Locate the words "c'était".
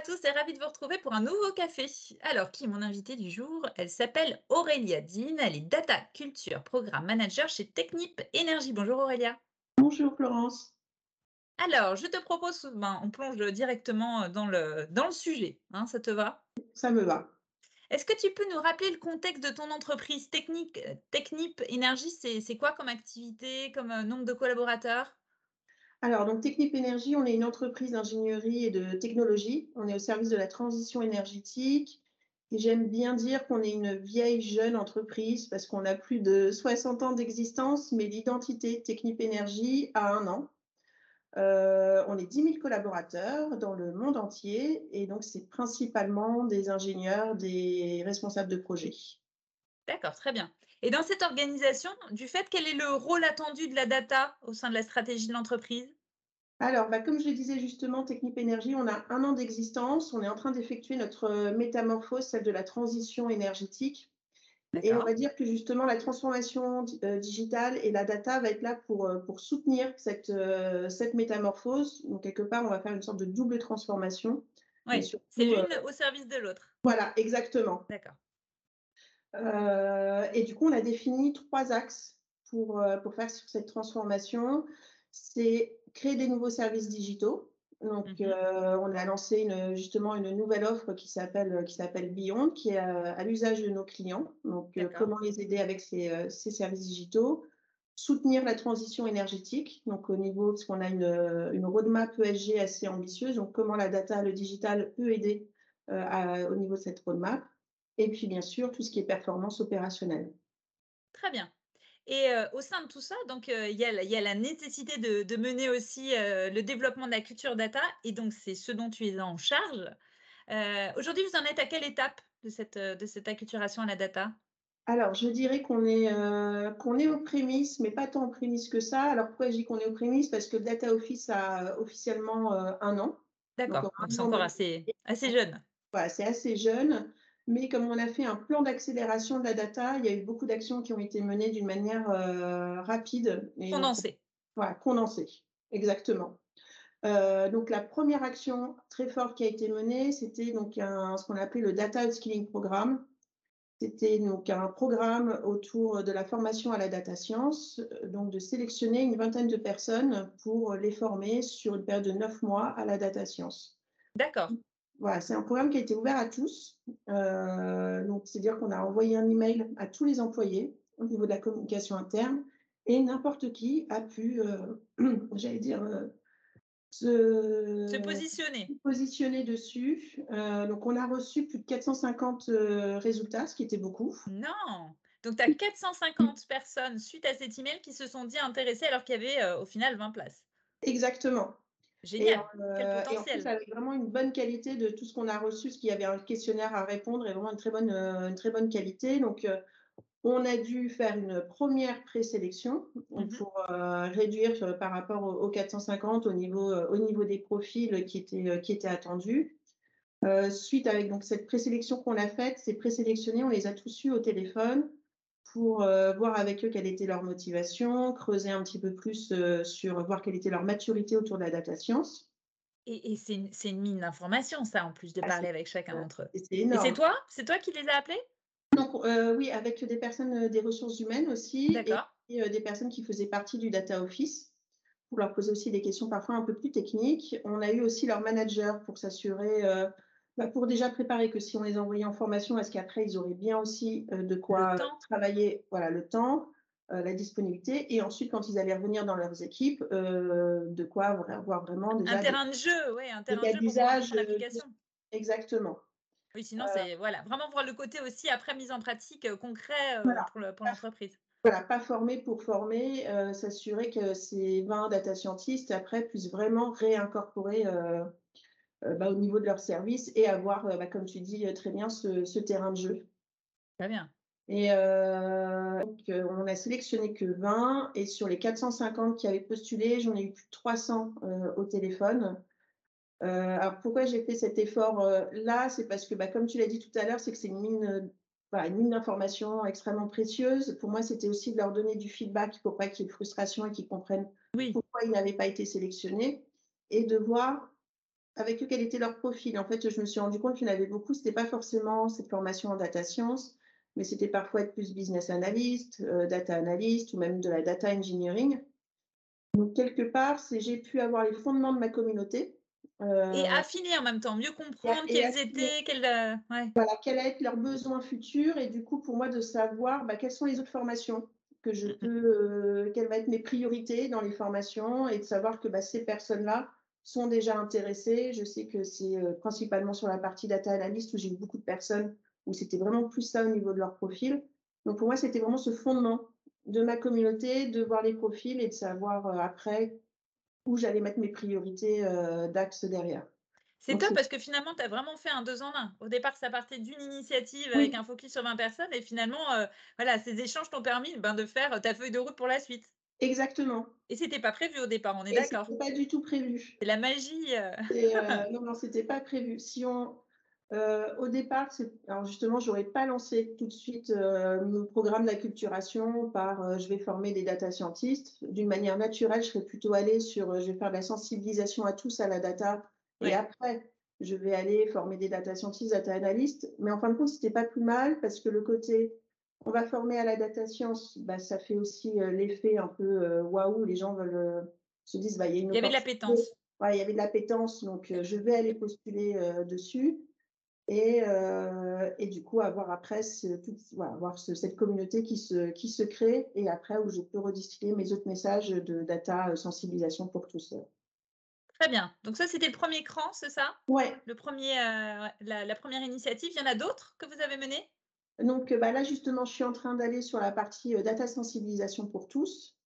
150.12-150.52, 153.82-154.20, 291.02-291.28, 301.14-301.32, 304.04-304.28, 332.52-332.78, 335.16-335.40, 354.16-354.40, 355.66-355.78, 358.74-359.04, 377.28-377.50, 402.48-402.66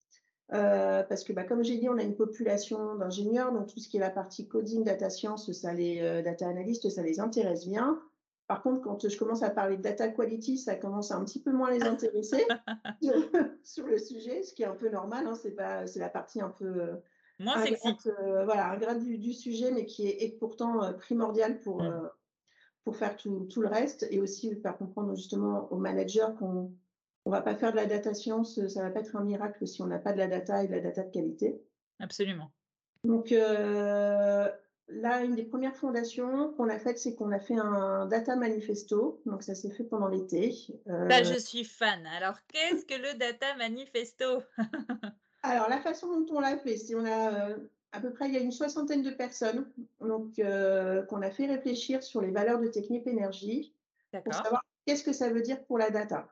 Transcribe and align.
Euh, 0.52 1.02
parce 1.04 1.24
que, 1.24 1.32
bah, 1.32 1.44
comme 1.44 1.64
j'ai 1.64 1.78
dit, 1.78 1.88
on 1.88 1.96
a 1.96 2.02
une 2.02 2.16
population 2.16 2.96
d'ingénieurs, 2.96 3.52
donc 3.52 3.68
tout 3.68 3.80
ce 3.80 3.88
qui 3.88 3.96
est 3.96 4.00
la 4.00 4.10
partie 4.10 4.46
coding, 4.46 4.84
data 4.84 5.08
science, 5.08 5.50
ça 5.52 5.72
les 5.72 6.00
euh, 6.02 6.22
data 6.22 6.46
analystes, 6.46 6.88
ça 6.90 7.02
les 7.02 7.18
intéresse 7.18 7.66
bien. 7.66 8.00
Par 8.46 8.62
contre, 8.62 8.82
quand 8.82 9.08
je 9.08 9.18
commence 9.18 9.42
à 9.42 9.48
parler 9.48 9.78
de 9.78 9.82
data 9.82 10.08
quality, 10.08 10.58
ça 10.58 10.74
commence 10.74 11.10
à 11.10 11.16
un 11.16 11.24
petit 11.24 11.40
peu 11.40 11.50
moins 11.50 11.70
les 11.70 11.82
intéresser 11.82 12.44
sur, 13.64 13.86
le 13.86 13.96
sujet, 13.96 14.42
ce 14.42 14.52
qui 14.52 14.62
est 14.62 14.66
un 14.66 14.74
peu 14.74 14.90
normal. 14.90 15.26
Hein, 15.26 15.34
c'est 15.34 15.52
pas, 15.52 15.86
c'est 15.86 16.00
la 16.00 16.10
partie 16.10 16.42
un 16.42 16.50
peu 16.50 16.66
euh, 16.66 16.96
moins 17.38 17.64
sexy. 17.64 17.88
voilà, 18.44 18.70
un 18.70 18.76
grade 18.76 19.02
du, 19.02 19.32
sujet, 19.32 19.70
mais 19.70 19.86
qui 19.86 20.06
est, 20.06 20.24
est 20.24 20.38
pourtant 20.38 20.92
primordial 20.92 21.58
pour 21.60 21.82
mm. 21.82 22.10
Pour 22.84 22.96
faire 22.96 23.16
tout, 23.16 23.48
tout, 23.50 23.62
le 23.62 23.68
reste 23.68 24.06
et 24.10 24.20
aussi 24.20 24.54
faire 24.56 24.76
comprendre 24.76 25.14
justement 25.14 25.72
aux 25.72 25.78
managers 25.78 26.26
qu'on 26.38 26.72
on 27.24 27.30
va 27.30 27.40
pas 27.40 27.54
faire 27.54 27.72
de 27.72 27.76
la 27.76 27.86
data 27.86 28.12
science, 28.12 28.66
ça 28.68 28.82
va 28.82 28.90
pas 28.90 29.00
être 29.00 29.16
un 29.16 29.24
miracle 29.24 29.66
si 29.66 29.80
on 29.80 29.86
n'a 29.86 29.98
pas 29.98 30.12
de 30.12 30.18
la 30.18 30.28
data 30.28 30.62
et 30.62 30.68
de 30.68 30.72
la 30.72 30.80
data 30.80 31.02
de 31.02 31.10
qualité. 31.10 31.62
Absolument. 31.98 32.50
Donc 33.04 33.32
euh, 33.32 34.48
là, 34.88 35.22
une 35.22 35.34
des 35.34 35.44
premières 35.44 35.76
fondations 35.76 36.52
qu'on 36.52 36.68
a 36.68 36.78
faites, 36.78 36.98
c'est 36.98 37.14
qu'on 37.14 37.32
a 37.32 37.38
fait 37.38 37.56
un 37.56 38.06
data 38.06 38.36
manifesto. 38.36 39.22
Donc 39.26 39.42
ça 39.42 39.54
s'est 39.54 39.70
fait 39.70 39.84
pendant 39.84 40.08
l'été. 40.08 40.54
Euh, 40.88 41.06
bah, 41.06 41.22
je 41.22 41.38
suis 41.38 41.64
fan. 41.64 42.06
Alors 42.18 42.36
qu'est-ce 42.48 42.84
que 42.84 42.94
le 42.94 43.18
data 43.18 43.54
manifesto? 43.56 44.42
Alors 45.42 45.68
la 45.68 45.80
façon 45.80 46.08
dont 46.08 46.36
on 46.36 46.40
l'a 46.40 46.56
fait, 46.56 46.76
c'est 46.76 46.94
on 46.94 47.04
a 47.04 47.50
euh, 47.50 47.56
à 47.94 48.00
peu 48.00 48.12
près 48.12 48.28
il 48.28 48.34
y 48.34 48.36
a 48.36 48.40
une 48.40 48.52
soixantaine 48.52 49.02
de 49.02 49.10
personnes 49.10 49.70
donc 50.00 50.34
qu'on 50.36 51.22
a 51.22 51.30
fait 51.30 51.46
réfléchir 51.46 52.02
sur 52.02 52.20
les 52.20 52.30
valeurs 52.30 52.60
de 52.60 52.66
Technip 52.66 53.06
Énergie 53.06 53.74
pour 54.24 54.34
savoir 54.34 54.64
qu'est-ce 54.86 55.04
que 55.04 55.12
ça 55.12 55.30
veut 55.30 55.42
dire 55.42 55.64
pour 55.64 55.78
la 55.78 55.90
data. 55.90 56.28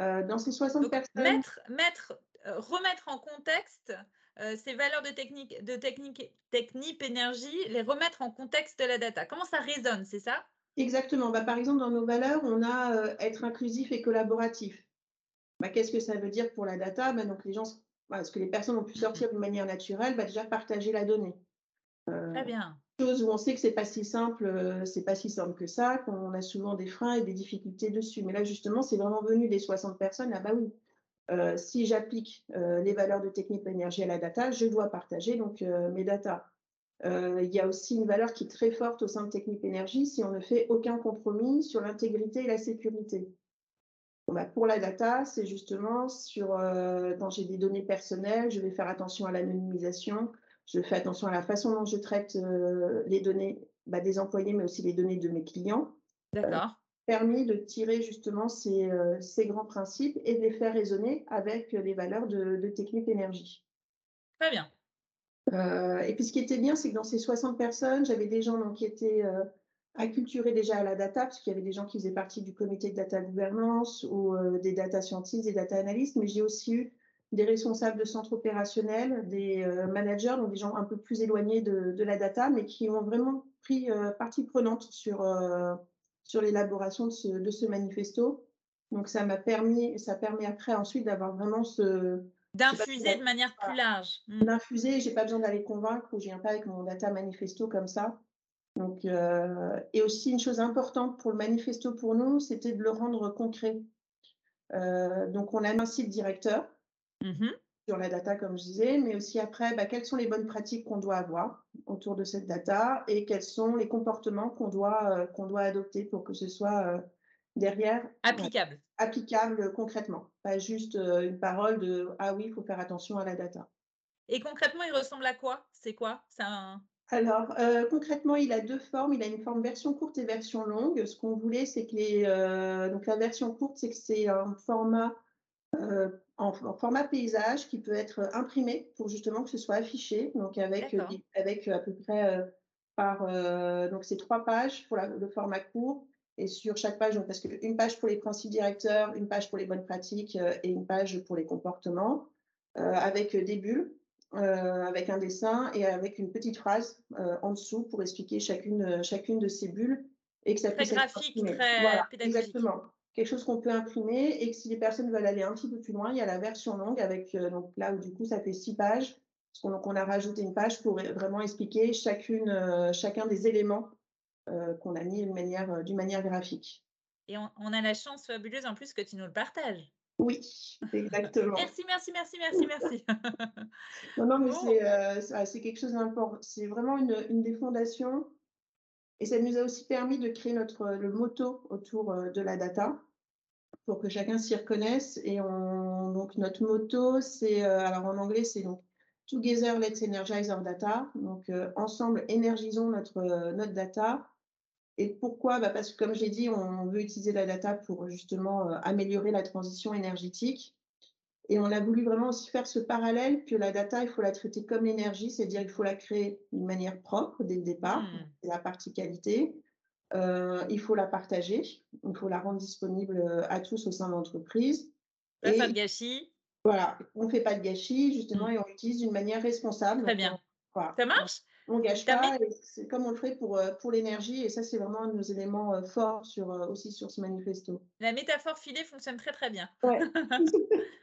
Euh, 0.00 0.22
dans 0.24 0.38
ces 0.38 0.52
60 0.52 0.90
personnes. 0.90 1.22
Mettre, 1.22 1.60
mettre, 1.68 2.18
euh, 2.46 2.58
remettre 2.58 3.04
en 3.06 3.18
contexte 3.18 3.94
euh, 4.40 4.56
ces 4.56 4.74
valeurs 4.74 5.02
de 5.02 5.10
technique, 5.10 5.62
de 5.64 5.76
technique, 5.76 6.32
technique, 6.50 7.02
énergie, 7.02 7.68
les 7.68 7.82
remettre 7.82 8.20
en 8.22 8.30
contexte 8.30 8.80
de 8.80 8.86
la 8.86 8.98
data. 8.98 9.24
Comment 9.24 9.44
ça 9.44 9.58
résonne, 9.58 10.04
c'est 10.04 10.18
ça? 10.18 10.44
Exactement. 10.76 11.30
Bah, 11.30 11.42
par 11.42 11.58
exemple, 11.58 11.78
dans 11.78 11.90
nos 11.90 12.04
valeurs, 12.04 12.40
on 12.42 12.64
a 12.64 13.14
être 13.20 13.44
inclusif 13.44 13.92
et 13.92 14.02
collaboratif. 14.02 14.84
Bah, 15.60 15.68
Qu'est-ce 15.68 15.92
que 15.92 16.00
ça 16.00 16.16
veut 16.16 16.30
dire 16.30 16.52
pour 16.54 16.66
la 16.66 16.76
data? 16.76 17.12
Bah, 17.12 17.24
Donc, 17.24 17.44
les 17.44 17.52
gens, 17.52 17.62
bah, 18.08 18.24
ce 18.24 18.30
que 18.30 18.38
les 18.38 18.46
personnes 18.46 18.76
ont 18.76 18.84
pu 18.84 18.98
sortir 18.98 19.32
de 19.32 19.38
manière 19.38 19.66
naturelle, 19.66 20.16
bah, 20.16 20.24
déjà 20.24 20.44
partager 20.44 20.92
la 20.92 21.04
donnée. 21.04 21.36
Très 22.06 22.44
bien 22.44 22.76
chose 23.00 23.22
où 23.24 23.30
on 23.30 23.36
sait 23.36 23.54
que 23.54 23.60
c'est 23.60 23.72
pas 23.72 23.84
si 23.84 24.04
simple, 24.04 24.46
euh, 24.46 24.84
c'est 24.84 25.04
pas 25.04 25.14
si 25.14 25.28
simple 25.28 25.54
que 25.54 25.66
ça, 25.66 25.98
qu'on 25.98 26.32
a 26.32 26.42
souvent 26.42 26.74
des 26.74 26.86
freins 26.86 27.14
et 27.14 27.22
des 27.22 27.32
difficultés 27.32 27.90
dessus. 27.90 28.22
Mais 28.22 28.32
là, 28.32 28.44
justement, 28.44 28.82
c'est 28.82 28.96
vraiment 28.96 29.22
venu 29.22 29.48
des 29.48 29.58
60 29.58 29.98
personnes. 29.98 30.32
Ah 30.32 30.40
bah 30.40 30.52
oui, 30.54 30.72
euh, 31.30 31.56
si 31.56 31.86
j'applique 31.86 32.44
euh, 32.54 32.80
les 32.80 32.92
valeurs 32.92 33.20
de 33.20 33.28
technique 33.28 33.64
d'énergie 33.64 34.02
à 34.02 34.06
la 34.06 34.18
data, 34.18 34.50
je 34.50 34.66
dois 34.66 34.88
partager 34.88 35.36
donc 35.36 35.60
mes 35.60 36.04
data. 36.04 36.46
Il 37.04 37.52
y 37.52 37.60
a 37.60 37.66
aussi 37.66 37.96
une 37.96 38.06
valeur 38.06 38.32
qui 38.32 38.44
est 38.44 38.48
très 38.48 38.70
forte 38.70 39.02
au 39.02 39.08
sein 39.08 39.24
de 39.24 39.28
Technique 39.28 39.62
Énergie 39.62 40.06
si 40.06 40.24
on 40.24 40.30
ne 40.30 40.40
fait 40.40 40.66
aucun 40.70 40.96
compromis 40.96 41.62
sur 41.62 41.82
l'intégrité 41.82 42.44
et 42.44 42.46
la 42.46 42.56
sécurité. 42.56 43.28
Bah, 44.28 44.46
pour 44.46 44.66
la 44.66 44.78
data, 44.78 45.24
c'est 45.24 45.46
justement 45.46 46.08
sur 46.08 46.48
quand 47.18 47.30
j'ai 47.30 47.44
des 47.44 47.58
données 47.58 47.82
personnelles, 47.82 48.50
je 48.50 48.60
vais 48.60 48.70
faire 48.70 48.88
attention 48.88 49.26
à 49.26 49.32
l'anonymisation, 49.32 50.30
je 50.66 50.80
fais 50.80 50.96
attention 50.96 51.26
à 51.26 51.32
la 51.32 51.42
façon 51.42 51.72
dont 51.72 51.84
je 51.84 51.96
traite 51.96 52.36
euh, 52.36 53.02
les 53.06 53.20
données 53.20 53.60
bah, 53.86 54.00
des 54.00 54.18
employés, 54.18 54.54
mais 54.54 54.64
aussi 54.64 54.82
les 54.82 54.92
données 54.92 55.18
de 55.18 55.28
mes 55.28 55.44
clients. 55.44 55.94
Euh, 56.36 56.42
D'accord. 56.42 56.80
permis 57.06 57.44
de 57.44 57.54
tirer 57.54 58.02
justement 58.02 58.48
ces, 58.48 58.90
euh, 58.90 59.20
ces, 59.20 59.46
grands 59.46 59.66
principes 59.66 60.18
et 60.24 60.34
de 60.34 60.40
les 60.40 60.52
faire 60.52 60.72
résonner 60.72 61.24
avec 61.28 61.72
les 61.72 61.94
valeurs 61.94 62.26
de, 62.26 62.56
de 62.56 62.68
Technique 62.68 63.08
Énergie. 63.08 63.62
Très 64.40 64.50
bien. 64.50 64.68
et 66.02 66.14
puis 66.14 66.24
ce 66.24 66.32
qui 66.32 66.40
était 66.40 66.58
bien, 66.58 66.74
c'est 66.74 66.90
que 66.90 66.94
dans 66.94 67.04
ces 67.04 67.18
60 67.18 67.56
personnes, 67.56 68.04
j'avais 68.04 68.26
des 68.26 68.42
gens 68.42 68.58
donc, 68.58 68.74
qui 68.74 68.86
étaient 68.86 69.22
acculturés 69.96 70.52
déjà 70.52 70.76
à 70.76 70.82
la 70.82 70.94
data, 70.94 71.22
parce 71.22 71.40
qu'il 71.40 71.52
y 71.52 71.56
avait 71.56 71.64
des 71.64 71.72
gens 71.72 71.86
qui 71.86 71.98
faisaient 71.98 72.10
partie 72.10 72.42
du 72.42 72.54
comité 72.54 72.90
de 72.90 72.96
data 72.96 73.20
gouvernance 73.20 74.04
ou 74.10 74.36
des 74.62 74.72
data 74.72 75.00
scientists, 75.00 75.44
des 75.44 75.52
data 75.52 75.76
analystes, 75.76 76.16
mais 76.16 76.26
j'ai 76.26 76.42
aussi 76.42 76.74
eu 76.74 76.92
des 77.34 77.44
responsables 77.44 77.98
de 77.98 78.04
centres 78.04 78.32
opérationnels, 78.32 79.28
des 79.28 79.62
euh, 79.62 79.86
managers, 79.86 80.36
donc 80.36 80.50
des 80.50 80.56
gens 80.56 80.74
un 80.76 80.84
peu 80.84 80.96
plus 80.96 81.20
éloignés 81.20 81.60
de, 81.60 82.02
la 82.02 82.16
data, 82.16 82.50
mais 82.50 82.64
qui 82.64 82.88
ont 82.88 83.02
vraiment 83.02 83.44
pris 83.62 83.90
euh, 83.90 84.10
partie 84.12 84.44
prenante 84.44 84.84
sur, 84.90 85.22
euh, 85.22 85.74
sur 86.22 86.40
l'élaboration 86.40 87.06
de 87.06 87.12
ce, 87.12 87.28
de 87.28 87.50
ce 87.50 87.66
manifesto. 87.66 88.46
Donc 88.92 89.08
ça 89.08 89.24
m'a 89.24 89.36
permis, 89.36 89.98
ça 89.98 90.14
permet 90.14 90.46
après 90.46 90.74
ensuite 90.74 91.04
d'avoir 91.04 91.34
vraiment 91.34 91.64
ce 91.64 92.22
d'infuser 92.54 93.16
de 93.16 93.24
manière 93.24 93.52
plus 93.56 93.76
large. 93.76 94.20
Mmh. 94.28 94.44
D'infuser, 94.44 95.00
j'ai 95.00 95.10
pas 95.10 95.24
besoin 95.24 95.40
d'aller 95.40 95.64
convaincre 95.64 96.06
ou 96.12 96.20
je 96.20 96.26
viens 96.26 96.38
pas 96.38 96.50
avec 96.50 96.66
mon 96.66 96.84
data 96.84 97.10
manifesto 97.10 97.66
comme 97.66 97.88
ça. 97.88 98.20
Donc 98.76 99.04
et 99.04 100.02
aussi 100.02 100.32
une 100.32 100.40
chose 100.40 100.58
importante 100.58 101.20
pour 101.20 101.30
le 101.30 101.36
manifesto 101.36 101.92
pour 101.92 102.14
nous, 102.14 102.40
c'était 102.40 102.72
de 102.72 102.82
le 102.82 102.90
rendre 102.90 103.28
concret. 103.28 103.80
donc 104.72 105.54
on 105.54 105.62
a 105.62 105.80
un 105.80 105.86
site 105.86 106.08
directeur 106.08 106.66
Mmh 107.24 107.50
sur 107.86 107.98
la 107.98 108.08
data, 108.08 108.34
comme 108.36 108.56
je 108.56 108.64
disais, 108.64 108.98
mais 108.98 109.14
aussi 109.14 109.38
après, 109.38 109.74
bah, 109.74 109.84
quelles 109.84 110.06
sont 110.06 110.16
les 110.16 110.26
bonnes 110.26 110.46
pratiques 110.46 110.86
qu'on 110.86 110.96
doit 110.96 111.16
avoir 111.16 111.66
autour 111.84 112.16
de 112.16 112.24
cette 112.24 112.46
data 112.46 113.04
et 113.08 113.26
quels 113.26 113.42
sont 113.42 113.76
les 113.76 113.88
comportements 113.88 114.48
qu'on 114.48 114.68
doit, 114.68 115.10
euh, 115.10 115.26
qu'on 115.26 115.46
doit 115.46 115.60
adopter 115.60 116.04
pour 116.04 116.24
que 116.24 116.32
ce 116.32 116.48
soit 116.48 116.86
euh, 116.86 116.98
derrière 117.56 118.02
applicable. 118.22 118.80
applicable 118.96 119.72
concrètement, 119.74 120.30
pas 120.42 120.58
juste 120.58 120.96
euh, 120.96 121.28
une 121.28 121.38
parole 121.38 121.78
de 121.78 122.08
ah 122.18 122.32
oui, 122.32 122.44
il 122.46 122.54
faut 122.54 122.62
faire 122.62 122.80
attention 122.80 123.18
à 123.18 123.24
la 123.26 123.36
data. 123.36 123.68
Et 124.28 124.40
concrètement, 124.40 124.84
il 124.84 124.92
ressemble 124.92 125.26
à 125.26 125.34
quoi? 125.34 125.66
C'est 125.70 125.94
quoi? 125.94 126.22
Un... 126.38 126.80
Alors, 127.14 127.54
euh, 127.60 127.86
concrètement, 127.88 128.34
il 128.34 128.52
a 128.52 128.58
deux 128.58 128.80
formes. 128.80 129.12
Il 129.12 129.22
a 129.22 129.26
une 129.26 129.38
forme 129.38 129.62
version 129.62 129.94
courte 129.94 130.18
et 130.18 130.24
version 130.24 130.64
longue. 130.64 131.04
Ce 131.04 131.16
qu'on 131.16 131.36
voulait, 131.36 131.64
c'est 131.64 131.86
que 131.86 131.94
les, 131.94 132.24
euh, 132.26 132.90
donc 132.90 133.06
la 133.06 133.14
version 133.14 133.54
courte, 133.54 133.78
c'est 133.78 133.90
que 133.90 133.94
c'est 133.94 134.26
un 134.26 134.54
format 134.66 135.14
euh, 135.76 136.08
en, 136.38 136.52
format 136.52 137.04
paysage 137.04 137.68
qui 137.68 137.78
peut 137.78 137.92
être 137.92 138.28
imprimé 138.34 138.90
pour 138.96 139.08
justement 139.08 139.44
que 139.44 139.50
ce 139.50 139.58
soit 139.58 139.76
affiché. 139.76 140.32
Donc 140.34 140.58
avec, 140.58 140.96
avec 141.36 141.68
à 141.68 141.78
peu 141.78 141.94
près 141.94 142.52
par 142.96 143.20
donc 143.90 144.04
c'est 144.04 144.16
trois 144.16 144.44
pages 144.44 144.88
pour 144.88 144.96
le 144.96 145.28
format 145.28 145.60
court 145.60 146.06
et 146.36 146.48
sur 146.48 146.76
chaque 146.76 146.98
page, 146.98 147.14
donc 147.14 147.26
parce 147.26 147.38
qu'une 147.38 147.76
page 147.76 148.00
pour 148.00 148.08
les 148.08 148.16
principes 148.16 148.50
directeurs, 148.50 149.14
une 149.14 149.28
page 149.28 149.50
pour 149.50 149.58
les 149.58 149.66
bonnes 149.66 149.84
pratiques 149.84 150.36
et 150.64 150.68
une 150.68 150.84
page 150.84 151.22
pour 151.24 151.36
les 151.36 151.44
comportements, 151.44 152.26
avec 152.74 153.36
des 153.36 153.56
bulles. 153.56 153.92
Euh, 154.36 154.84
avec 154.84 155.10
un 155.10 155.18
dessin 155.18 155.70
et 155.74 155.86
avec 155.86 156.18
une 156.18 156.32
petite 156.32 156.56
phrase 156.56 156.98
euh, 157.20 157.36
en 157.42 157.52
dessous 157.52 157.84
pour 157.84 158.02
expliquer 158.02 158.40
chacune, 158.40 158.82
euh, 158.82 159.02
chacune 159.04 159.38
de 159.38 159.46
ces 159.46 159.68
bulles 159.68 160.04
et 160.44 160.56
que 160.56 160.60
ça 160.60 160.72
très 160.72 160.86
graphique, 160.86 161.36
très 161.36 161.80
voilà, 161.82 162.08
Exactement. 162.18 162.82
Quelque 163.12 163.28
chose 163.28 163.44
qu'on 163.44 163.60
peut 163.60 163.70
imprimer 163.70 164.38
et 164.40 164.50
que 164.50 164.56
si 164.56 164.68
les 164.68 164.76
personnes 164.76 165.12
veulent 165.12 165.26
aller 165.26 165.44
un 165.44 165.52
petit 165.52 165.70
peu 165.70 165.78
plus 165.78 165.92
loin, 165.92 166.10
il 166.10 166.16
y 166.16 166.20
a 166.20 166.26
la 166.26 166.38
version 166.38 166.76
longue 166.76 167.00
avec 167.00 167.36
donc 167.36 167.70
là 167.76 167.92
où 167.92 167.98
du 167.98 168.12
coup 168.12 168.24
ça 168.24 168.40
fait 168.40 168.52
six 168.52 168.74
pages. 168.74 169.16
Donc 169.62 169.86
on 169.86 169.94
a 169.94 170.04
rajouté 170.04 170.42
une 170.42 170.52
page 170.52 170.82
pour 170.82 170.98
vraiment 170.98 171.40
expliquer 171.40 171.92
chacune, 171.92 172.92
chacun 172.92 173.28
des 173.28 173.46
éléments 173.46 173.88
qu'on 174.46 174.96
a 174.96 175.04
mis 175.04 175.22
d'une 175.22 175.32
manière, 175.32 175.84
d'une 175.84 175.96
manière 175.96 176.24
graphique. 176.24 176.84
Et 177.28 177.38
on, 177.38 177.48
on, 177.58 177.72
a 177.72 177.80
la 177.80 177.94
chance 177.94 178.26
fabuleuse 178.26 178.66
en 178.66 178.74
plus 178.74 178.92
que 178.92 179.00
tu 179.00 179.14
nous 179.14 179.26
le 179.26 179.32
partages. 179.32 179.92
Oui, 180.18 180.40
exactement. 180.92 181.56
merci, 181.56 181.82
merci, 181.86 182.12
merci, 182.12 182.36
merci, 182.38 182.66
merci. 182.66 183.04
non, 184.16 184.26
non, 184.26 184.38
mais 184.38 184.82
euh, 184.82 185.20
c'est 185.44 185.60
quelque 185.60 185.80
chose 185.80 185.92
d'important. 185.92 186.38
C'est 186.40 186.66
vraiment 186.66 186.98
une, 186.98 187.16
une, 187.30 187.42
des 187.42 187.54
fondations. 187.54 188.26
Et 189.20 189.26
ça 189.26 189.38
nous 189.40 189.56
a 189.56 189.62
aussi 189.62 189.86
permis 189.86 190.18
de 190.18 190.28
créer 190.28 190.52
notre, 190.52 190.86
le 190.86 191.10
motto 191.10 191.66
autour 191.70 192.12
euh, 192.12 192.30
de 192.30 192.40
la 192.40 192.56
data 192.56 192.96
pour 193.86 193.98
que 193.98 194.08
chacun 194.08 194.38
s'y 194.38 194.54
reconnaisse. 194.54 195.20
Et 195.24 195.40
on, 195.40 196.12
donc, 196.12 196.36
notre 196.36 196.62
motto, 196.62 197.20
c'est, 197.20 197.64
euh, 197.64 197.80
alors 197.80 198.06
en 198.06 198.16
anglais, 198.18 198.44
c'est 198.44 198.62
donc 198.62 198.82
Together, 199.26 199.78
let's 199.78 200.02
energize 200.02 200.50
our 200.50 200.60
data. 200.60 201.08
Donc, 201.14 201.50
ensemble, 201.76 202.26
énergisons 202.28 202.90
notre, 202.90 203.22
notre 203.52 203.72
data. 203.72 204.28
Et 204.98 205.08
pourquoi? 205.08 205.58
Bah 205.58 205.70
Parce 205.70 205.92
que, 205.92 205.96
comme 205.96 206.14
j'ai 206.14 206.30
dit, 206.30 206.48
on 206.48 206.86
veut 206.86 207.00
utiliser 207.00 207.32
la 207.32 207.46
data 207.46 207.74
pour 207.74 208.08
justement 208.08 208.68
euh, 208.68 208.78
améliorer 208.82 209.30
la 209.30 209.42
transition 209.42 209.92
énergétique. 209.92 210.74
Et 211.48 211.58
on 211.58 211.66
a 211.66 211.80
voulu 211.80 212.04
vraiment 212.04 212.28
aussi 212.28 212.50
faire 212.50 212.66
ce 212.66 212.78
parallèle 212.78 213.44
que 213.44 213.54
la 213.54 213.70
data, 213.70 214.02
il 214.02 214.08
faut 214.08 214.22
la 214.22 214.32
traiter 214.32 214.64
comme 214.64 214.86
l'énergie, 214.86 215.30
c'est-à-dire 215.30 215.60
il 215.60 215.68
faut 215.68 215.82
la 215.82 215.94
créer 215.94 216.40
d'une 216.52 216.64
manière 216.64 216.98
propre 217.02 217.44
dès 217.44 217.56
le 217.56 217.62
départ, 217.62 218.02
mmh. 218.02 218.26
c'est 218.42 218.48
la 218.48 218.58
partie 218.58 218.92
qualité. 218.94 219.54
Euh, 220.14 220.64
il 220.70 220.80
faut 220.80 220.94
la 220.94 221.06
partager, 221.06 221.62
il 222.02 222.16
faut 222.16 222.28
la 222.28 222.38
rendre 222.38 222.58
disponible 222.58 223.18
euh, 223.18 223.42
à 223.50 223.60
tous 223.60 223.86
au 223.86 223.92
sein 223.92 224.06
de 224.06 224.12
l'entreprise. 224.12 224.90
Pas 225.42 225.68
de 225.68 225.72
gâchis. 225.72 226.32
Voilà, 226.64 226.98
on 227.14 227.24
ne 227.24 227.30
fait 227.30 227.42
pas 227.42 227.54
de 227.54 227.62
gâchis, 227.62 228.14
justement, 228.14 228.48
mmh. 228.48 228.52
et 228.52 228.58
on 228.58 228.64
l'utilise 228.66 229.00
d'une 229.00 229.12
manière 229.12 229.42
responsable. 229.42 230.02
Très 230.04 230.14
bien. 230.14 230.40
Ça 230.96 231.06
marche? 231.06 231.42
On 231.68 231.78
gâche 231.78 232.04
pas, 232.04 232.38
c'est 232.62 232.86
comme 232.86 233.06
on 233.06 233.10
le 233.10 233.16
ferait 233.16 233.36
pour, 233.36 233.56
euh, 233.56 233.72
pour 233.72 233.90
l'énergie, 233.90 234.44
et 234.44 234.48
ça, 234.48 234.62
c'est 234.62 234.76
vraiment 234.76 235.02
un 235.02 235.08
de 235.08 235.16
nos 235.16 235.22
éléments 235.22 235.74
euh, 235.74 235.82
forts 235.82 236.26
sur, 236.26 236.50
euh, 236.50 236.66
aussi 236.66 236.92
sur 236.92 237.10
ce 237.10 237.20
manifesto. 237.20 237.80
La 238.00 238.12
métaphore 238.12 238.58
filée 238.58 238.84
fonctionne 238.84 239.16
très, 239.16 239.32
très 239.32 239.50
bien. 239.50 239.68
Ouais. 239.82 239.98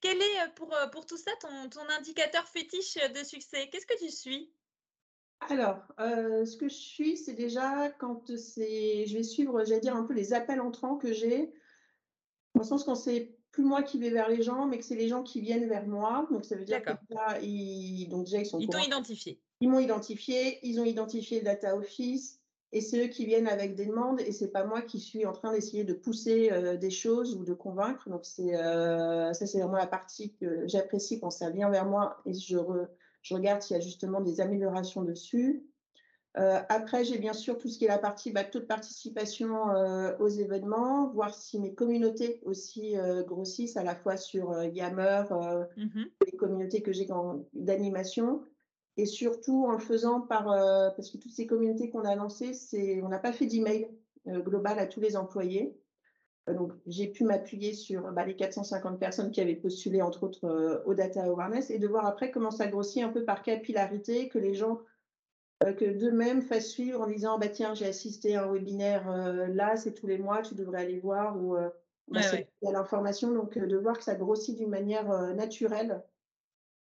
Quel 0.00 0.18
est 0.20 0.54
pour, 0.54 0.74
pour 0.92 1.06
tout 1.06 1.16
ça 1.16 1.30
ton, 1.40 1.70
ton 1.70 1.88
indicateur 1.88 2.46
fétiche 2.46 2.96
de 2.96 3.24
succès? 3.24 3.68
Qu'est-ce 3.70 3.86
que 3.86 3.98
tu 3.98 4.10
suis? 4.10 4.52
Alors, 5.48 5.82
ce 5.98 6.56
que 6.56 6.68
je 6.68 6.74
suis, 6.74 7.16
c'est 7.16 7.32
déjà 7.32 7.90
quand 7.98 8.36
c'est, 8.36 9.06
je 9.06 9.16
vais 9.16 9.22
suivre, 9.22 9.64
j'allais 9.64 9.80
dire 9.80 9.96
un 9.96 10.04
peu 10.04 10.12
les 10.12 10.34
appels 10.34 10.60
entrants 10.60 10.98
que 10.98 11.12
j'ai, 11.12 11.52
dans 12.54 12.60
le 12.60 12.66
sens 12.66 12.84
quand 12.84 12.94
c'est 12.94 13.37
plus 13.50 13.64
moi 13.64 13.82
qui 13.82 13.98
vais 13.98 14.10
vers 14.10 14.28
les 14.28 14.42
gens, 14.42 14.66
mais 14.66 14.78
que 14.78 14.84
c'est 14.84 14.96
les 14.96 15.08
gens 15.08 15.22
qui 15.22 15.40
viennent 15.40 15.68
vers 15.68 15.86
moi. 15.86 16.26
Donc 16.30 16.44
ça 16.44 16.56
veut 16.56 16.64
dire 16.64 16.82
que 16.82 16.90
là, 17.10 17.38
ils, 17.42 18.08
donc 18.08 18.24
déjà 18.24 18.38
ils 18.38 18.46
sont. 18.46 18.58
Ils 18.58 18.68
t'ont 18.68 18.78
identifié. 18.78 19.40
Ils 19.60 19.68
m'ont 19.68 19.80
identifié, 19.80 20.58
ils 20.62 20.80
ont 20.80 20.84
identifié 20.84 21.38
le 21.40 21.44
data 21.44 21.76
office 21.76 22.38
et 22.70 22.80
c'est 22.80 23.04
eux 23.04 23.08
qui 23.08 23.24
viennent 23.24 23.48
avec 23.48 23.74
des 23.74 23.86
demandes 23.86 24.20
et 24.20 24.30
c'est 24.30 24.52
pas 24.52 24.64
moi 24.64 24.82
qui 24.82 25.00
suis 25.00 25.24
en 25.26 25.32
train 25.32 25.52
d'essayer 25.52 25.84
de 25.84 25.94
pousser 25.94 26.52
euh, 26.52 26.76
des 26.76 26.90
choses 26.90 27.34
ou 27.34 27.44
de 27.44 27.54
convaincre. 27.54 28.08
Donc 28.08 28.20
c'est 28.24 28.54
euh, 28.56 29.32
ça 29.32 29.46
c'est 29.46 29.58
vraiment 29.58 29.78
la 29.78 29.86
partie 29.86 30.34
que 30.34 30.66
j'apprécie 30.68 31.18
quand 31.18 31.30
ça 31.30 31.50
vient 31.50 31.70
vers 31.70 31.86
moi 31.86 32.20
et 32.26 32.34
je, 32.34 32.58
je 33.22 33.34
regarde 33.34 33.62
s'il 33.62 33.74
y 33.76 33.80
a 33.80 33.82
justement 33.82 34.20
des 34.20 34.40
améliorations 34.40 35.02
dessus. 35.02 35.64
Euh, 36.38 36.60
après, 36.68 37.04
j'ai 37.04 37.18
bien 37.18 37.32
sûr 37.32 37.58
tout 37.58 37.68
ce 37.68 37.78
qui 37.78 37.84
est 37.84 37.88
la 37.88 37.98
partie 37.98 38.30
bah, 38.30 38.44
taux 38.44 38.60
de 38.60 38.64
participation 38.64 39.64
aux 40.20 40.28
événements, 40.28 41.08
voir 41.08 41.34
si 41.34 41.58
mes 41.58 41.74
communautés 41.74 42.40
aussi 42.44 42.94
grossissent 43.26 43.76
à 43.76 43.82
la 43.82 43.96
fois 43.96 44.16
sur 44.16 44.62
Yammer, 44.64 45.24
mmh 45.76 46.04
les 46.24 46.36
communautés 46.36 46.82
que 46.82 46.92
j'ai 46.92 47.08
d'animation, 47.52 48.42
et 48.98 49.06
surtout 49.06 49.64
en 49.64 49.72
le 49.72 49.78
faisant 49.78 50.20
par, 50.20 50.50
euh, 50.50 50.90
parce 50.90 51.10
que 51.10 51.18
toutes 51.18 51.32
ces 51.32 51.46
communautés 51.46 51.88
qu'on 51.88 52.04
a 52.04 52.16
lancées, 52.16 52.52
c'est, 52.52 53.00
on 53.00 53.08
n'a 53.08 53.20
pas 53.20 53.32
fait 53.32 53.46
d'email 53.46 53.88
euh, 54.26 54.40
global 54.40 54.78
à 54.80 54.86
tous 54.86 55.00
les 55.00 55.16
employés. 55.16 55.78
Euh, 56.48 56.54
donc, 56.54 56.72
j'ai 56.84 57.06
pu 57.06 57.22
m'appuyer 57.22 57.74
sur 57.74 58.10
bah, 58.10 58.26
les 58.26 58.34
450 58.34 58.98
personnes 58.98 59.30
qui 59.30 59.40
avaient 59.40 59.54
postulé, 59.54 60.02
entre 60.02 60.24
autres, 60.24 60.82
au 60.84 60.94
Data 60.94 61.22
Awareness, 61.22 61.70
et 61.70 61.78
de 61.78 61.86
voir 61.86 62.06
après 62.06 62.32
comment 62.32 62.50
ça 62.50 62.66
grossit 62.66 63.04
un 63.04 63.10
peu 63.10 63.24
par 63.24 63.44
capillarité, 63.44 64.28
que 64.28 64.38
les 64.40 64.54
gens, 64.54 64.80
que 65.60 65.98
d'eux-mêmes 65.98 66.42
fassent 66.42 66.68
suivre 66.68 67.00
en 67.00 67.06
disant, 67.06 67.38
bah, 67.38 67.48
tiens, 67.48 67.74
j'ai 67.74 67.86
assisté 67.86 68.36
à 68.36 68.44
un 68.44 68.52
webinaire 68.52 69.10
là, 69.48 69.76
c'est 69.76 69.92
tous 69.92 70.06
les 70.06 70.18
mois, 70.18 70.42
tu 70.42 70.54
devrais 70.54 70.82
aller 70.82 71.00
voir, 71.00 71.36
ou 71.36 71.56
bah, 72.08 72.20
il 72.32 72.46
y 72.62 72.68
a 72.68 72.72
l'information, 72.72 73.32
donc 73.32 73.58
de 73.58 73.76
voir 73.76 73.98
que 73.98 74.04
ça 74.04 74.14
grossit 74.14 74.56
d'une 74.56 74.70
manière 74.70 75.08
naturelle 75.34 76.02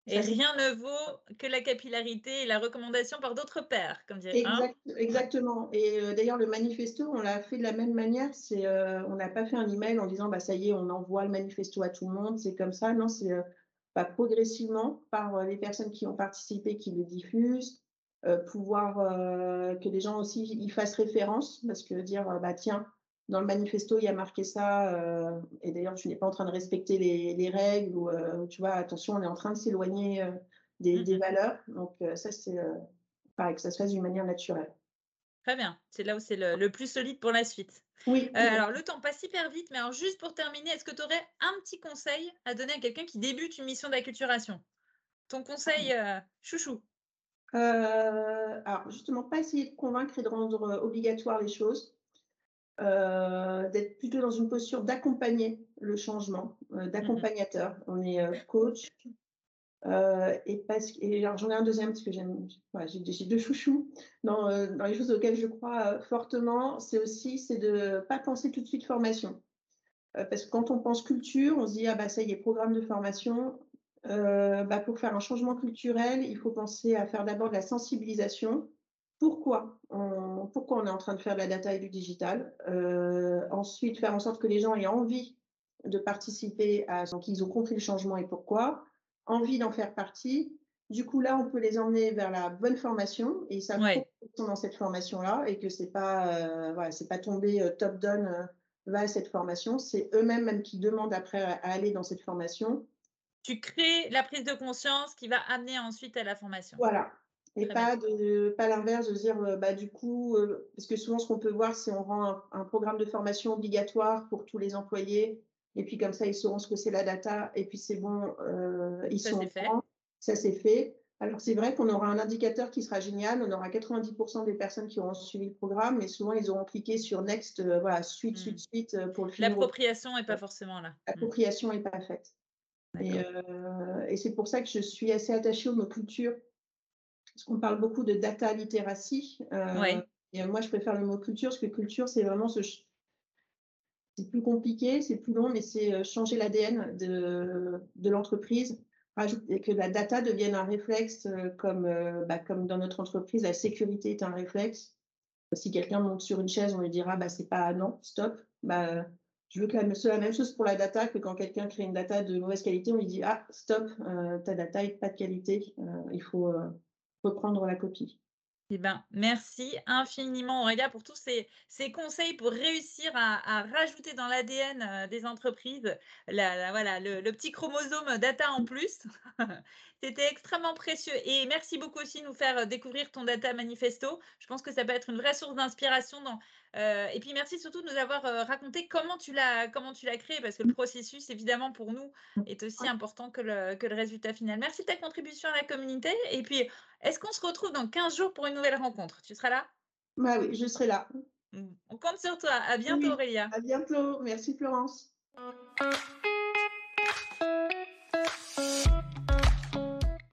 et 0.08 0.20
rien 0.20 0.56
ne 0.56 0.76
vaut 0.76 1.18
que 1.40 1.48
la 1.48 1.62
capillarité 1.62 2.44
et 2.44 2.46
la 2.46 2.60
recommandation 2.60 3.18
par 3.20 3.34
d'autres 3.34 3.68
pairs, 3.68 4.00
comme 4.08 4.20
dirait. 4.20 4.44
Hein. 4.46 4.72
exactement. 4.98 5.70
Et 5.72 6.00
euh, 6.00 6.14
d'ailleurs, 6.14 6.38
le 6.38 6.46
manifesto, 6.46 7.10
on 7.12 7.22
l'a 7.22 7.42
fait 7.42 7.58
de 7.58 7.64
la 7.64 7.72
même 7.72 7.94
manière. 7.94 8.30
C'est, 8.34 8.68
euh, 8.68 9.04
on 9.08 9.16
n'a 9.16 9.30
pas 9.30 9.46
fait 9.46 9.56
un 9.56 9.68
email 9.68 10.00
en 10.00 10.06
disant, 10.06 10.30
bah 10.30 10.40
ça 10.40 10.54
y 10.54 10.70
est, 10.70 10.74
on 10.74 10.90
envoie 10.92 11.24
le 11.24 11.32
manifesto 11.32 11.82
à 11.82 11.90
tout 11.90 12.08
le 12.08 12.14
monde. 12.14 12.38
C'est 12.38 12.56
comme 12.56 12.74
ça. 12.74 12.94
Non, 12.94 13.08
c'est 13.08 13.32
euh, 13.32 13.42
progressivement 14.14 15.02
par 15.10 15.44
les 15.44 15.58
personnes 15.58 15.92
qui 15.92 16.06
ont 16.06 16.16
participé, 16.16 16.78
qui 16.78 16.92
le 16.92 17.04
diffusent, 17.04 17.82
pouvoir 18.48 18.96
que 19.80 19.90
les 19.90 20.00
gens 20.00 20.18
aussi 20.18 20.44
y 20.44 20.70
fassent 20.70 20.96
référence, 20.96 21.64
parce 21.68 21.84
que 21.84 21.96
dire, 21.96 22.26
bah 22.42 22.54
tiens, 22.54 22.86
dans 23.30 23.40
le 23.40 23.46
manifesto, 23.46 23.98
il 23.98 24.04
y 24.04 24.08
a 24.08 24.14
marqué 24.14 24.44
ça, 24.44 24.94
euh, 24.94 25.42
et 25.62 25.72
d'ailleurs, 25.72 25.96
tu 25.96 26.08
n'es 26.08 26.16
pas 26.16 26.28
en 26.28 26.32
train 26.32 26.46
de 26.46 26.52
respecter 26.52 26.98
les, 26.98 27.50
règles, 27.50 27.96
ou 27.96 28.10
euh, 28.10 28.46
tu 28.48 28.62
vois, 28.62 28.74
attention, 28.74 29.14
on 29.16 29.22
est 29.22 29.28
en 29.28 29.36
train 29.36 29.52
de 29.52 29.58
s'éloigner 29.58 30.22
euh, 30.22 30.32
des, 30.80 31.00
mmh 31.00 31.20
valeurs. 31.20 31.58
Donc, 31.68 31.96
ça, 32.16 32.32
c'est 32.32 32.56
pareil, 33.36 33.56
que 33.56 33.62
ça 33.62 33.72
se 33.72 33.78
fasse 33.78 33.92
d'une 33.92 34.04
manière 34.04 34.26
naturelle. 34.26 34.72
Très 35.44 35.56
bien, 35.56 35.80
c'est 35.90 36.04
là 36.04 36.16
où 36.16 36.20
c'est 36.20 36.36
le, 36.36 36.70
plus 36.70 36.92
solide 36.92 37.20
pour 37.20 37.32
la 37.32 37.44
suite. 37.44 37.84
Oui. 38.08 38.30
alors, 38.34 38.72
le 38.72 38.84
temps 38.84 39.00
passe 39.00 39.24
hyper 39.24 39.50
vite, 39.50 39.68
mais 39.72 39.80
alors, 39.80 39.94
juste 39.94 40.20
pour 40.20 40.34
terminer, 40.34 40.70
est-ce 40.72 40.86
que 40.86 40.94
tu 40.94 41.02
aurais 41.02 41.28
un 41.40 41.54
petit 41.62 41.80
conseil 41.80 42.32
à 42.46 42.54
donner 42.54 42.74
à 42.74 42.80
quelqu'un 42.80 43.06
qui 43.06 43.20
débute 43.20 43.58
une 43.58 43.66
mission 43.66 43.90
d'acculturation? 43.90 44.62
Ton 45.30 45.44
conseil 45.44 45.96
chouchou 46.44 46.82
Alors, 47.56 48.90
justement, 48.90 49.24
pas 49.24 49.40
essayer 49.40 49.70
de 49.70 49.76
convaincre 49.76 50.18
et 50.20 50.24
de 50.24 50.30
rendre 50.30 50.82
obligatoire 50.84 51.42
les 51.42 51.48
choses. 51.48 51.96
Euh, 52.82 53.70
d'être 53.70 53.98
plutôt 54.00 54.20
dans 54.20 54.32
une 54.32 54.50
posture 54.50 54.84
d'accompagner 54.84 55.66
le 55.80 55.96
changement, 55.96 56.58
euh, 56.74 56.88
mmh 56.88 56.90
d'accompagnateur. 56.90 57.78
On 57.88 58.02
est 58.02 58.20
euh, 58.20 58.36
coach. 58.48 58.92
et 60.46 60.58
parce 60.68 60.92
et 61.00 61.22
j'en 61.22 61.50
ai 61.52 61.54
un 61.54 61.62
deuxième 61.62 61.90
parce 61.90 62.02
que 62.02 62.12
j'aime, 62.12 62.50
j'ai 62.88 63.26
deux 63.26 63.38
chouchous 63.38 63.90
dans, 64.26 64.50
dans, 64.76 64.86
les 64.86 64.94
choses 64.94 65.10
auxquelles 65.10 65.38
je 65.38 65.48
crois 65.48 66.00
fortement. 66.00 66.82
C'est 66.82 67.00
aussi 67.00 67.38
c'est 67.38 67.60
de 67.60 68.02
pas 68.10 68.20
penser 68.20 68.52
tout 68.52 68.60
de 68.60 68.68
suite 68.68 68.84
formation, 68.84 69.42
parce 70.14 70.44
que 70.44 70.50
quand 70.50 70.70
on 70.70 70.80
pense 70.80 71.02
culture, 71.02 71.58
on 71.58 71.68
se 71.68 71.74
dit 71.74 71.88
ah 71.88 71.96
bah 71.96 72.10
ça 72.10 72.24
y 72.24 72.32
est 72.32 72.36
programme 72.36 72.74
de 72.74 72.82
formation. 72.82 73.58
Bah, 74.08 74.80
pour 74.80 75.00
faire 75.00 75.16
un 75.16 75.20
changement 75.20 75.56
culturel, 75.56 76.24
il 76.24 76.38
faut 76.38 76.52
penser 76.52 76.96
à 76.96 77.08
faire 77.08 77.26
d'abord 77.26 77.50
de 77.50 77.54
la 77.56 77.62
sensibilisation 77.62 78.68
pourquoi 79.20 79.80
on, 79.90 80.48
pourquoi 80.48 80.82
on 80.82 80.86
est 80.86 80.90
en 80.92 80.98
train 80.98 81.16
de 81.16 81.22
faire 81.22 81.36
de 81.36 81.40
la 81.40 81.48
data 81.48 81.74
et 81.74 81.80
du 81.80 81.90
digital. 81.90 82.54
Euh, 82.68 83.42
ensuite, 83.52 84.00
faire 84.00 84.14
en 84.14 84.20
sorte 84.20 84.42
que 84.42 84.48
les 84.48 84.60
gens 84.60 84.76
aient 84.76 84.88
envie 84.88 85.38
de 85.86 85.98
participer 85.98 86.86
à 86.88 87.06
ce 87.06 87.16
qu'ils 87.18 87.44
ont 87.44 87.50
compris 87.50 87.76
le 87.76 87.80
changement 87.80 88.18
et 88.18 88.28
pourquoi, 88.28 88.84
envie 89.26 89.60
d'en 89.60 89.72
faire 89.72 89.94
partie. 89.94 90.58
Du 90.90 91.06
coup, 91.06 91.22
là, 91.22 91.38
on 91.38 91.50
peut 91.50 91.60
les 91.60 91.80
emmener 91.80 92.12
vers 92.12 92.30
la 92.30 92.50
bonne 92.50 92.78
formation 92.78 93.46
et 93.50 93.62
ça 93.62 93.80
savent 93.80 94.04
sont 94.36 94.46
dans 94.46 94.56
cette 94.56 94.76
formation-là 94.76 95.46
et 95.48 95.60
que 95.60 95.70
c'est 95.70 95.92
pas, 95.92 96.28
euh, 96.28 96.74
voilà, 96.74 96.92
c'est 96.92 97.08
pas 97.08 97.18
tombé 97.18 97.62
euh, 97.62 97.70
top 97.70 98.00
down 98.00 98.28
euh, 98.28 98.44
vers 98.86 99.10
cette 99.10 99.30
formation. 99.30 99.80
C'est 99.80 100.10
eux-mêmes 100.14 100.46
même 100.46 100.62
qui 100.62 100.78
demandent 100.78 101.14
après 101.14 101.42
à, 101.42 101.54
aller 101.64 101.92
dans 101.92 102.04
cette 102.04 102.22
formation. 102.22 102.86
Tu 103.46 103.60
crées 103.60 104.10
la 104.10 104.24
prise 104.24 104.44
de 104.44 104.54
conscience 104.54 105.14
qui 105.14 105.28
va 105.28 105.38
amener 105.50 105.78
ensuite 105.78 106.18
à 106.18 106.24
la 106.24 106.36
formation. 106.36 106.78
Voilà, 106.80 107.12
Et 107.56 107.68
pas, 107.68 107.96
de, 107.96 108.56
pas 108.58 108.68
l'inverse, 108.68 109.08
de 109.08 109.14
dire, 109.14 109.36
bah, 109.60 109.74
du 109.74 109.88
coup, 109.88 110.36
parce 110.76 110.88
que 110.88 110.96
souvent, 110.96 111.20
ce 111.20 111.28
qu'on 111.28 111.38
peut 111.38 111.52
voir, 111.52 111.76
c'est 111.76 111.92
on 111.92 112.02
rend 112.02 112.42
un, 112.52 112.64
programme 112.64 112.98
de 112.98 113.06
formation 113.06 113.54
obligatoire 113.54 114.28
pour 114.30 114.46
tous 114.46 114.58
les 114.58 114.76
employés, 114.76 115.44
et 115.76 115.86
puis 115.86 116.00
comme 116.00 116.14
ça, 116.14 116.26
ils 116.26 116.34
sauront 116.34 116.58
ce 116.58 116.68
que 116.68 116.76
c'est 116.76 116.90
la 116.90 117.04
data, 117.04 117.52
et 117.54 117.66
puis 117.66 117.78
c'est 117.78 117.98
bon, 117.98 118.36
ils 119.12 119.20
ça 119.20 119.30
sont 119.30 119.42
fait. 119.42 119.68
Ça, 120.20 120.36
c'est 120.36 120.54
fait. 120.54 120.98
Alors, 121.20 121.40
c'est 121.40 121.54
vrai 121.54 121.76
qu'on 121.76 121.88
aura 121.90 122.08
un 122.08 122.18
indicateur 122.18 122.72
qui 122.72 122.82
sera 122.82 123.00
génial. 123.00 123.44
On 123.44 123.52
aura 123.52 123.70
90% 123.70 124.44
des 124.44 124.56
personnes 124.56 124.88
qui 124.88 125.00
auront 125.00 125.14
suivi 125.14 125.50
le 125.50 125.54
programme, 125.54 126.00
mais 126.00 126.08
souvent, 126.08 126.34
ils 126.34 126.50
auront 126.50 126.66
cliqué 126.66 126.98
sur 126.98 127.22
Next, 127.22 127.62
voilà, 127.62 128.02
suite, 128.02 128.38
suite, 128.38 128.56
mmh. 128.56 128.74
suite, 128.74 128.98
pour 129.14 129.28
le. 129.28 129.34
L'appropriation 129.38 130.16
n'est 130.16 130.26
pas 130.26 130.38
forcément 130.38 130.82
là. 130.82 130.96
L'appropriation 131.06 131.72
n'est 131.72 131.84
pas 131.84 132.00
faite. 132.00 132.34
Euh, 133.02 134.06
et, 134.08 134.18
c'est 134.18 134.34
pour 134.34 134.48
ça 134.48 134.62
que 134.62 134.70
je 134.70 134.80
suis 134.80 135.12
assez 135.12 135.34
attachée 135.34 135.70
aux 135.70 135.76
mots 135.76 135.86
culture, 135.86 136.34
parce 137.34 137.44
qu'on 137.46 137.60
parle 137.60 137.80
beaucoup 137.80 138.04
de 138.04 138.14
data 138.14 138.54
littératie. 138.54 139.40
Euh, 139.52 140.02
et 140.34 140.46
moi, 140.46 140.62
je 140.62 140.68
préfère 140.68 141.00
le 141.00 141.06
mot 141.06 141.18
culture, 141.18 141.50
parce 141.50 141.60
que 141.60 141.68
culture, 141.68 142.10
c'est 142.10 142.24
vraiment 142.24 142.48
ce. 142.48 142.62
C'est 144.18 144.30
plus 144.30 144.42
compliqué, 144.42 145.02
c'est 145.02 145.18
plus 145.18 145.34
long, 145.34 145.50
mais 145.50 145.60
c'est 145.60 145.94
euh, 145.94 146.04
changer 146.06 146.38
l'ADN 146.38 146.96
de, 146.96 147.82
de 147.96 148.10
l'entreprise, 148.10 148.80
que 149.18 149.72
la 149.72 149.90
data 149.90 150.22
devienne 150.22 150.56
un 150.56 150.64
réflexe, 150.64 151.28
comme, 151.58 151.84
bah, 152.28 152.40
comme 152.40 152.68
dans 152.68 152.78
notre 152.78 153.00
entreprise, 153.00 153.44
la 153.44 153.54
sécurité 153.54 154.12
est 154.12 154.24
un 154.24 154.32
réflexe. 154.32 154.94
Si 155.54 155.72
quelqu'un 155.72 156.02
monte 156.02 156.22
sur 156.22 156.42
une 156.42 156.50
chaise, 156.50 156.74
on 156.76 156.82
lui 156.82 156.90
dira 156.90 157.16
bah, 157.16 157.30
c'est 157.30 157.48
pas 157.48 157.74
non, 157.74 157.98
stop. 158.02 158.38
Bah, 158.62 159.06
je 159.56 159.62
veux 159.62 159.68
que 159.68 159.78
la, 159.78 159.84
la 159.84 160.20
même 160.20 160.34
chose 160.34 160.52
pour 160.52 160.66
la 160.66 160.76
data, 160.76 161.08
que 161.08 161.18
quand 161.18 161.34
quelqu'un 161.34 161.68
crée 161.68 161.84
une 161.84 161.94
data 161.94 162.22
de 162.22 162.38
mauvaise 162.40 162.62
qualité, 162.62 162.92
on 162.92 162.98
lui 162.98 163.06
dit 163.06 163.24
Ah, 163.24 163.46
stop, 163.50 163.90
euh, 164.06 164.38
ta 164.40 164.54
data 164.54 164.84
n'est 164.84 164.90
pas 164.90 165.08
de 165.08 165.16
qualité, 165.16 165.74
euh, 165.80 166.04
il 166.12 166.22
faut 166.22 166.50
euh, 166.50 166.70
reprendre 167.24 167.66
la 167.66 167.76
copie. 167.76 168.20
Eh 168.72 168.80
ben, 168.80 169.04
merci 169.12 169.78
infiniment, 169.86 170.64
Aurélia, 170.64 170.90
pour 170.90 171.04
tous 171.04 171.16
ces, 171.16 171.92
conseils 171.92 172.34
pour 172.34 172.50
réussir 172.50 173.12
à, 173.14 173.62
rajouter 173.72 174.14
dans 174.14 174.28
l'ADN 174.28 175.08
des 175.08 175.28
entreprises 175.28 175.96
la, 176.28 176.72
voilà, 176.72 177.00
le, 177.00 177.22
petit 177.32 177.52
chromosome 177.52 178.18
data 178.18 178.52
en 178.52 178.66
plus. 178.66 179.04
C'était 180.04 180.28
extrêmement 180.30 180.74
précieux. 180.74 181.14
Et 181.26 181.46
merci 181.46 181.78
beaucoup 181.78 182.00
aussi 182.00 182.22
de 182.22 182.26
nous 182.26 182.34
faire 182.34 182.66
découvrir 182.66 183.12
ton 183.12 183.24
data 183.24 183.54
manifesto. 183.54 184.20
Je 184.40 184.48
pense 184.48 184.64
que 184.64 184.72
ça 184.72 184.84
peut 184.84 184.94
être 184.94 185.10
une 185.12 185.18
vraie 185.18 185.34
source 185.36 185.56
d'inspiration 185.56 186.22
dans, 186.22 186.40
euh, 186.76 187.08
et 187.14 187.20
puis 187.20 187.34
merci 187.34 187.58
surtout 187.58 187.82
de 187.82 187.90
nous 187.90 187.98
avoir 187.98 188.26
euh, 188.26 188.44
raconté 188.44 188.88
comment 188.88 189.18
tu 189.18 189.32
l'as 189.32 189.70
comment 189.70 189.94
tu 189.94 190.06
l'as 190.06 190.18
créé 190.18 190.42
parce 190.42 190.58
que 190.58 190.64
le 190.64 190.74
processus 190.74 191.30
évidemment 191.30 191.72
pour 191.72 191.94
nous 191.94 192.12
est 192.48 192.62
aussi 192.64 192.86
important 192.86 193.32
que 193.32 193.40
le, 193.40 193.76
que 193.76 193.88
le 193.88 193.96
résultat 193.96 194.34
final. 194.34 194.60
Merci 194.60 194.82
de 194.82 194.88
ta 194.88 194.98
contribution 194.98 195.48
à 195.50 195.56
la 195.56 195.64
communauté 195.64 196.14
et 196.32 196.44
puis 196.44 196.70
est-ce 197.06 197.20
qu'on 197.20 197.32
se 197.32 197.46
retrouve 197.46 197.72
dans 197.72 197.88
15 197.88 198.18
jours 198.18 198.34
pour 198.34 198.48
une 198.48 198.56
nouvelle 198.56 198.76
rencontre? 198.76 199.22
Tu 199.22 199.36
seras 199.36 199.50
là? 199.50 199.66
Bah 200.18 200.38
oui, 200.40 200.56
je 200.56 200.66
serai 200.66 200.88
là. 200.88 201.08
Mmh. 201.54 201.68
On 201.90 201.98
compte 201.98 202.20
sur 202.20 202.38
toi. 202.38 202.52
À 202.52 202.78
bientôt 202.78 203.12
Aurélia. 203.12 203.50
À 203.54 203.60
bientôt. 203.60 204.20
Merci 204.22 204.58
Florence. 204.58 205.14